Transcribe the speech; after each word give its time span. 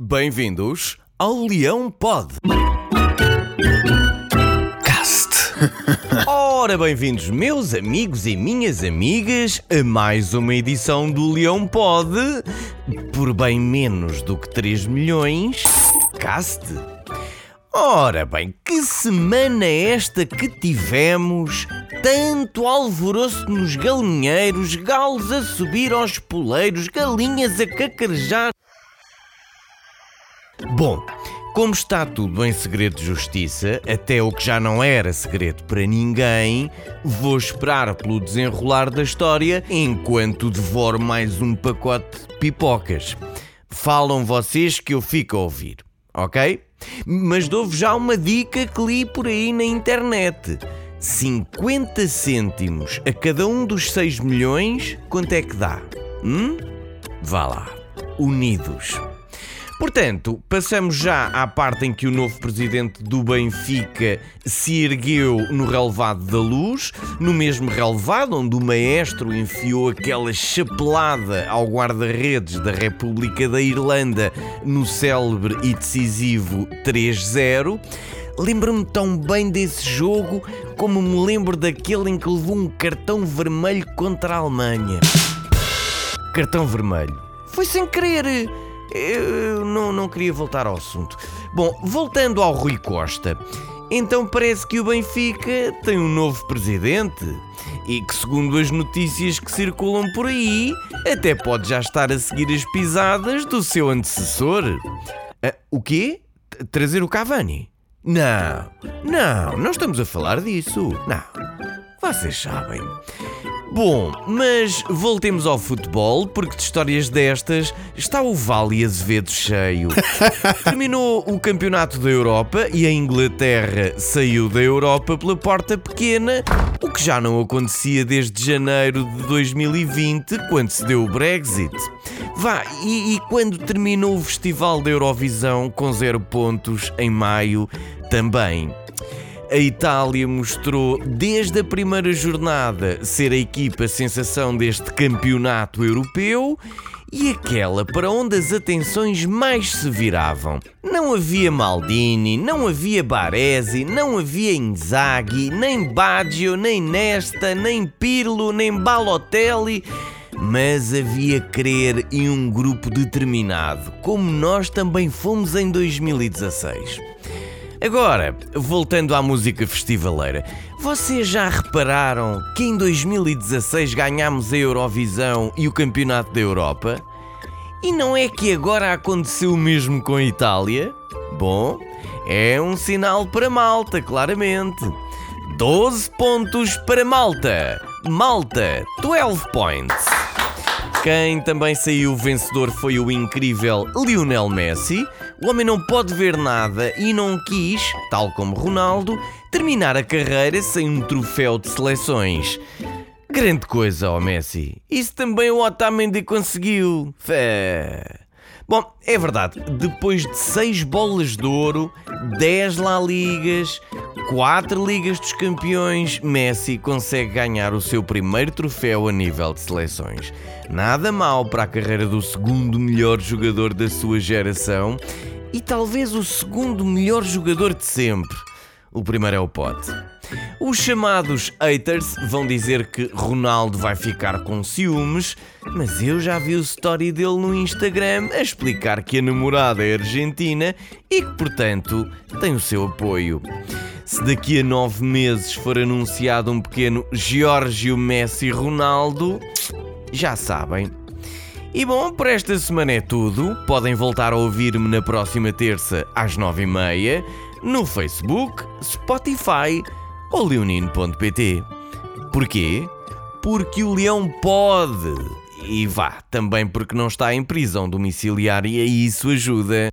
Bem-vindos 0.00 0.96
ao 1.18 1.44
Leão 1.44 1.90
Pod. 1.90 2.34
Cast. 4.84 5.28
Ora, 6.24 6.78
bem-vindos, 6.78 7.28
meus 7.30 7.74
amigos 7.74 8.24
e 8.24 8.36
minhas 8.36 8.84
amigas, 8.84 9.60
a 9.68 9.82
mais 9.82 10.34
uma 10.34 10.54
edição 10.54 11.10
do 11.10 11.32
Leão 11.32 11.66
Pod. 11.66 12.14
Por 13.12 13.34
bem 13.34 13.58
menos 13.58 14.22
do 14.22 14.36
que 14.36 14.48
3 14.50 14.86
milhões. 14.86 15.64
Cast. 16.20 16.62
Ora 17.74 18.24
bem, 18.24 18.54
que 18.64 18.84
semana 18.84 19.64
é 19.64 19.94
esta 19.94 20.24
que 20.24 20.48
tivemos? 20.48 21.66
Tanto 22.04 22.68
alvoroço 22.68 23.50
nos 23.50 23.74
galinheiros, 23.74 24.76
galos 24.76 25.32
a 25.32 25.42
subir 25.42 25.92
aos 25.92 26.20
poleiros, 26.20 26.86
galinhas 26.86 27.58
a 27.60 27.66
cacarejar. 27.66 28.52
Bom, 30.72 31.02
como 31.54 31.72
está 31.72 32.04
tudo 32.04 32.44
em 32.44 32.52
segredo 32.52 32.96
de 32.96 33.04
justiça, 33.04 33.80
até 33.88 34.22
o 34.22 34.30
que 34.30 34.44
já 34.44 34.60
não 34.60 34.84
era 34.84 35.12
segredo 35.12 35.64
para 35.64 35.86
ninguém, 35.86 36.70
vou 37.02 37.36
esperar 37.36 37.94
pelo 37.94 38.20
desenrolar 38.20 38.90
da 38.90 39.02
história 39.02 39.64
enquanto 39.68 40.50
devoro 40.50 41.00
mais 41.00 41.40
um 41.40 41.54
pacote 41.54 42.20
de 42.28 42.38
pipocas. 42.38 43.16
Falam 43.68 44.24
vocês 44.24 44.78
que 44.78 44.94
eu 44.94 45.00
fico 45.00 45.36
a 45.36 45.40
ouvir, 45.40 45.78
ok? 46.14 46.62
Mas 47.04 47.48
dou-vos 47.48 47.76
já 47.76 47.94
uma 47.94 48.16
dica 48.16 48.66
que 48.66 48.80
li 48.80 49.04
por 49.04 49.26
aí 49.26 49.52
na 49.52 49.64
internet. 49.64 50.58
50 51.00 52.06
cêntimos 52.06 53.00
a 53.06 53.12
cada 53.12 53.46
um 53.46 53.64
dos 53.64 53.90
6 53.90 54.20
milhões, 54.20 54.98
quanto 55.08 55.32
é 55.32 55.42
que 55.42 55.56
dá? 55.56 55.80
Hum? 56.22 56.56
Vá 57.22 57.46
lá. 57.46 57.70
Unidos. 58.18 59.07
Portanto, 59.78 60.42
passamos 60.48 60.96
já 60.96 61.28
à 61.28 61.46
parte 61.46 61.86
em 61.86 61.94
que 61.94 62.08
o 62.08 62.10
novo 62.10 62.36
presidente 62.40 63.00
do 63.00 63.22
Benfica 63.22 64.20
se 64.44 64.82
ergueu 64.82 65.36
no 65.52 65.66
relevado 65.66 66.24
da 66.24 66.38
luz, 66.38 66.92
no 67.20 67.32
mesmo 67.32 67.70
relevado 67.70 68.36
onde 68.36 68.56
o 68.56 68.60
maestro 68.60 69.32
enfiou 69.32 69.90
aquela 69.90 70.32
chapelada 70.32 71.46
ao 71.48 71.64
guarda-redes 71.64 72.58
da 72.58 72.72
República 72.72 73.48
da 73.48 73.62
Irlanda 73.62 74.32
no 74.64 74.84
célebre 74.84 75.56
e 75.62 75.72
decisivo 75.72 76.66
3-0. 76.84 77.78
Lembro-me 78.36 78.84
tão 78.84 79.16
bem 79.16 79.48
desse 79.48 79.88
jogo 79.88 80.42
como 80.76 81.00
me 81.00 81.24
lembro 81.24 81.56
daquele 81.56 82.10
em 82.10 82.18
que 82.18 82.28
levou 82.28 82.56
um 82.56 82.68
cartão 82.68 83.24
vermelho 83.24 83.86
contra 83.94 84.34
a 84.34 84.38
Alemanha. 84.38 84.98
Cartão 86.34 86.66
vermelho. 86.66 87.16
Foi 87.46 87.64
sem 87.64 87.86
querer. 87.86 88.67
Eu 88.90 89.64
não, 89.64 89.92
não 89.92 90.08
queria 90.08 90.32
voltar 90.32 90.66
ao 90.66 90.76
assunto. 90.76 91.16
Bom, 91.54 91.78
voltando 91.82 92.42
ao 92.42 92.52
Rui 92.52 92.78
Costa. 92.78 93.38
Então 93.90 94.26
parece 94.26 94.66
que 94.66 94.80
o 94.80 94.84
Benfica 94.84 95.72
tem 95.82 95.98
um 95.98 96.08
novo 96.08 96.46
presidente 96.46 97.24
e 97.86 98.02
que, 98.02 98.14
segundo 98.14 98.58
as 98.58 98.70
notícias 98.70 99.40
que 99.40 99.50
circulam 99.50 100.12
por 100.12 100.26
aí, 100.26 100.74
até 101.10 101.34
pode 101.34 101.68
já 101.68 101.80
estar 101.80 102.12
a 102.12 102.18
seguir 102.18 102.54
as 102.54 102.64
pisadas 102.70 103.46
do 103.46 103.62
seu 103.62 103.88
antecessor. 103.88 104.62
Ah, 105.42 105.54
o 105.70 105.80
quê? 105.80 106.20
Trazer 106.70 107.02
o 107.02 107.08
Cavani? 107.08 107.70
Não, 108.04 108.70
não, 109.04 109.56
não 109.56 109.70
estamos 109.70 109.98
a 109.98 110.04
falar 110.04 110.40
disso. 110.40 110.90
Não, 111.06 111.22
vocês 112.00 112.40
sabem. 112.40 112.80
Bom, 113.78 114.10
mas 114.26 114.82
voltemos 114.90 115.46
ao 115.46 115.56
futebol, 115.56 116.26
porque 116.26 116.56
de 116.56 116.62
histórias 116.64 117.08
destas 117.08 117.72
está 117.96 118.20
o 118.20 118.34
Vale 118.34 118.84
Azevedo 118.84 119.30
cheio. 119.30 119.90
Terminou 120.64 121.20
o 121.24 121.38
Campeonato 121.38 121.96
da 122.00 122.10
Europa 122.10 122.66
e 122.74 122.84
a 122.84 122.90
Inglaterra 122.90 123.94
saiu 123.96 124.48
da 124.48 124.60
Europa 124.60 125.16
pela 125.16 125.36
porta 125.36 125.78
pequena, 125.78 126.42
o 126.82 126.90
que 126.90 127.00
já 127.00 127.20
não 127.20 127.40
acontecia 127.40 128.04
desde 128.04 128.44
janeiro 128.44 129.04
de 129.04 129.22
2020, 129.28 130.48
quando 130.48 130.70
se 130.70 130.84
deu 130.84 131.04
o 131.04 131.08
Brexit. 131.08 131.70
Vá, 132.36 132.64
e, 132.84 133.14
e 133.14 133.20
quando 133.28 133.58
terminou 133.58 134.16
o 134.16 134.20
Festival 134.20 134.82
da 134.82 134.90
Eurovisão 134.90 135.70
com 135.70 135.92
zero 135.92 136.18
pontos 136.18 136.92
em 136.98 137.10
maio 137.10 137.68
também. 138.10 138.74
A 139.50 139.56
Itália 139.56 140.28
mostrou 140.28 140.98
desde 140.98 141.60
a 141.60 141.64
primeira 141.64 142.12
jornada 142.12 143.02
ser 143.02 143.32
a 143.32 143.36
equipa 143.36 143.88
sensação 143.88 144.54
deste 144.54 144.92
campeonato 144.92 145.82
europeu 145.82 146.58
e 147.10 147.30
aquela 147.30 147.82
para 147.82 148.10
onde 148.10 148.36
as 148.36 148.52
atenções 148.52 149.24
mais 149.24 149.72
se 149.72 149.88
viravam. 149.88 150.60
Não 150.82 151.14
havia 151.14 151.50
Maldini, 151.50 152.36
não 152.36 152.68
havia 152.68 153.02
Baresi, 153.02 153.86
não 153.86 154.18
havia 154.18 154.52
Inzaghi, 154.52 155.48
nem 155.48 155.94
Baggio, 155.94 156.54
nem 156.54 156.82
Nesta, 156.82 157.54
nem 157.54 157.86
Pirlo, 157.86 158.52
nem 158.52 158.78
Balotelli, 158.78 159.82
mas 160.36 160.92
havia 160.92 161.40
querer 161.40 162.06
e 162.12 162.28
um 162.28 162.50
grupo 162.50 162.90
determinado, 162.90 163.92
como 164.02 164.30
nós 164.30 164.68
também 164.68 165.08
fomos 165.08 165.54
em 165.54 165.70
2016. 165.70 167.00
Agora, 167.80 168.36
voltando 168.54 169.14
à 169.14 169.22
música 169.22 169.64
festivaleira, 169.64 170.44
vocês 170.80 171.28
já 171.28 171.48
repararam 171.48 172.42
que 172.56 172.64
em 172.64 172.76
2016 172.76 173.94
ganhámos 173.94 174.52
a 174.52 174.56
Eurovisão 174.56 175.52
e 175.56 175.68
o 175.68 175.72
Campeonato 175.72 176.32
da 176.32 176.40
Europa? 176.40 177.00
E 177.80 177.92
não 177.92 178.16
é 178.16 178.28
que 178.28 178.52
agora 178.52 178.92
aconteceu 178.92 179.52
o 179.52 179.56
mesmo 179.56 180.02
com 180.02 180.16
a 180.16 180.22
Itália? 180.24 180.92
Bom, 181.38 181.78
é 182.26 182.60
um 182.60 182.76
sinal 182.76 183.24
para 183.26 183.48
Malta, 183.48 184.02
claramente. 184.02 184.84
12 185.56 186.10
pontos 186.18 186.76
para 186.78 187.04
Malta. 187.04 187.80
Malta, 188.08 188.84
12 189.00 189.52
points. 189.52 190.04
Quem 191.04 191.40
também 191.40 191.76
saiu 191.76 192.16
vencedor 192.16 192.72
foi 192.72 192.98
o 192.98 193.08
incrível 193.08 193.86
Lionel 194.04 194.48
Messi 194.48 195.06
o 195.40 195.48
homem 195.48 195.64
não 195.64 195.80
pode 195.80 196.12
ver 196.14 196.36
nada 196.36 196.92
e 196.98 197.12
não 197.12 197.38
quis, 197.44 197.80
tal 198.10 198.32
como 198.32 198.56
Ronaldo, 198.56 199.18
terminar 199.50 199.96
a 199.96 200.02
carreira 200.02 200.60
sem 200.62 200.88
um 200.88 201.00
troféu 201.00 201.58
de 201.58 201.68
seleções. 201.68 202.58
Grande 203.30 203.66
coisa, 203.66 204.10
ó 204.10 204.20
Messi. 204.20 204.80
Isso 204.90 205.14
também 205.14 205.50
o 205.50 205.64
Otamendi 205.64 206.22
conseguiu. 206.22 207.14
Fé. 207.18 208.20
Bom, 208.66 208.84
é 209.06 209.16
verdade, 209.16 209.60
depois 209.78 210.22
de 210.26 210.36
6 210.36 210.82
bolas 210.82 211.36
de 211.36 211.46
ouro, 211.46 211.90
10 212.38 212.76
La 212.76 213.00
Ligas, 213.00 213.80
4 214.28 214.84
Ligas 214.84 215.18
dos 215.18 215.32
Campeões, 215.32 216.20
Messi 216.20 216.76
consegue 216.76 217.32
ganhar 217.32 217.72
o 217.72 217.80
seu 217.80 218.02
primeiro 218.02 218.50
troféu 218.50 219.08
a 219.08 219.12
nível 219.12 219.54
de 219.54 219.60
seleções. 219.60 220.34
Nada 220.68 221.10
mal 221.10 221.46
para 221.46 221.62
a 221.62 221.66
carreira 221.66 222.06
do 222.06 222.20
segundo 222.20 222.78
melhor 222.78 223.18
jogador 223.22 223.72
da 223.72 223.88
sua 223.88 224.20
geração 224.20 224.98
e 225.50 225.62
talvez 225.62 226.14
o 226.14 226.22
segundo 226.22 226.84
melhor 226.84 227.24
jogador 227.24 227.72
de 227.72 227.86
sempre. 227.86 228.36
O 228.92 229.02
primeiro 229.02 229.36
é 229.36 229.40
o 229.40 229.48
Pote. 229.48 229.90
Os 230.60 230.76
chamados 230.76 231.50
haters 231.58 232.14
vão 232.28 232.46
dizer 232.46 232.90
que 232.90 233.10
Ronaldo 233.14 233.78
vai 233.78 233.96
ficar 233.96 234.44
com 234.44 234.62
ciúmes, 234.62 235.38
mas 235.74 236.02
eu 236.02 236.20
já 236.20 236.38
vi 236.38 236.54
o 236.54 236.60
story 236.60 237.12
dele 237.12 237.38
no 237.38 237.54
Instagram 237.54 238.28
a 238.34 238.42
explicar 238.42 239.02
que 239.02 239.20
a 239.20 239.22
namorada 239.22 239.82
é 239.82 239.94
argentina 239.94 240.74
e 241.10 241.22
que, 241.22 241.32
portanto, 241.32 242.06
tem 242.40 242.54
o 242.54 242.60
seu 242.60 242.84
apoio. 242.84 243.40
Se 244.08 244.24
daqui 244.24 244.60
a 244.60 244.64
nove 244.64 245.04
meses 245.04 245.52
for 245.52 245.78
anunciado 245.78 246.50
um 246.50 246.62
pequeno 246.62 247.04
Giorgio 247.12 247.94
Messi 247.94 248.48
Ronaldo, 248.48 249.38
já 250.10 250.34
sabem. 250.34 250.90
E 251.74 251.84
bom, 251.84 252.10
por 252.14 252.26
esta 252.26 252.58
semana 252.58 252.92
é 252.92 253.02
tudo. 253.02 253.54
Podem 253.66 253.94
voltar 253.94 254.32
a 254.32 254.36
ouvir-me 254.36 254.88
na 254.88 255.02
próxima 255.02 255.52
terça 255.52 256.06
às 256.14 256.38
nove 256.38 256.62
e 256.62 256.66
meia 256.66 257.22
no 257.62 257.84
Facebook, 257.84 258.64
Spotify 258.82 259.82
ou 260.32 260.48
leonino.pt. 260.48 261.62
Porquê? 262.32 262.88
Porque 263.42 263.84
o 263.84 263.92
leão 263.92 264.26
pode. 264.40 265.16
E 265.62 265.86
vá, 265.86 266.22
também 266.30 266.66
porque 266.66 266.96
não 266.96 267.08
está 267.08 267.34
em 267.34 267.44
prisão 267.44 267.86
domiciliária 267.86 268.86
e 268.86 269.04
isso 269.04 269.28
ajuda. 269.28 269.90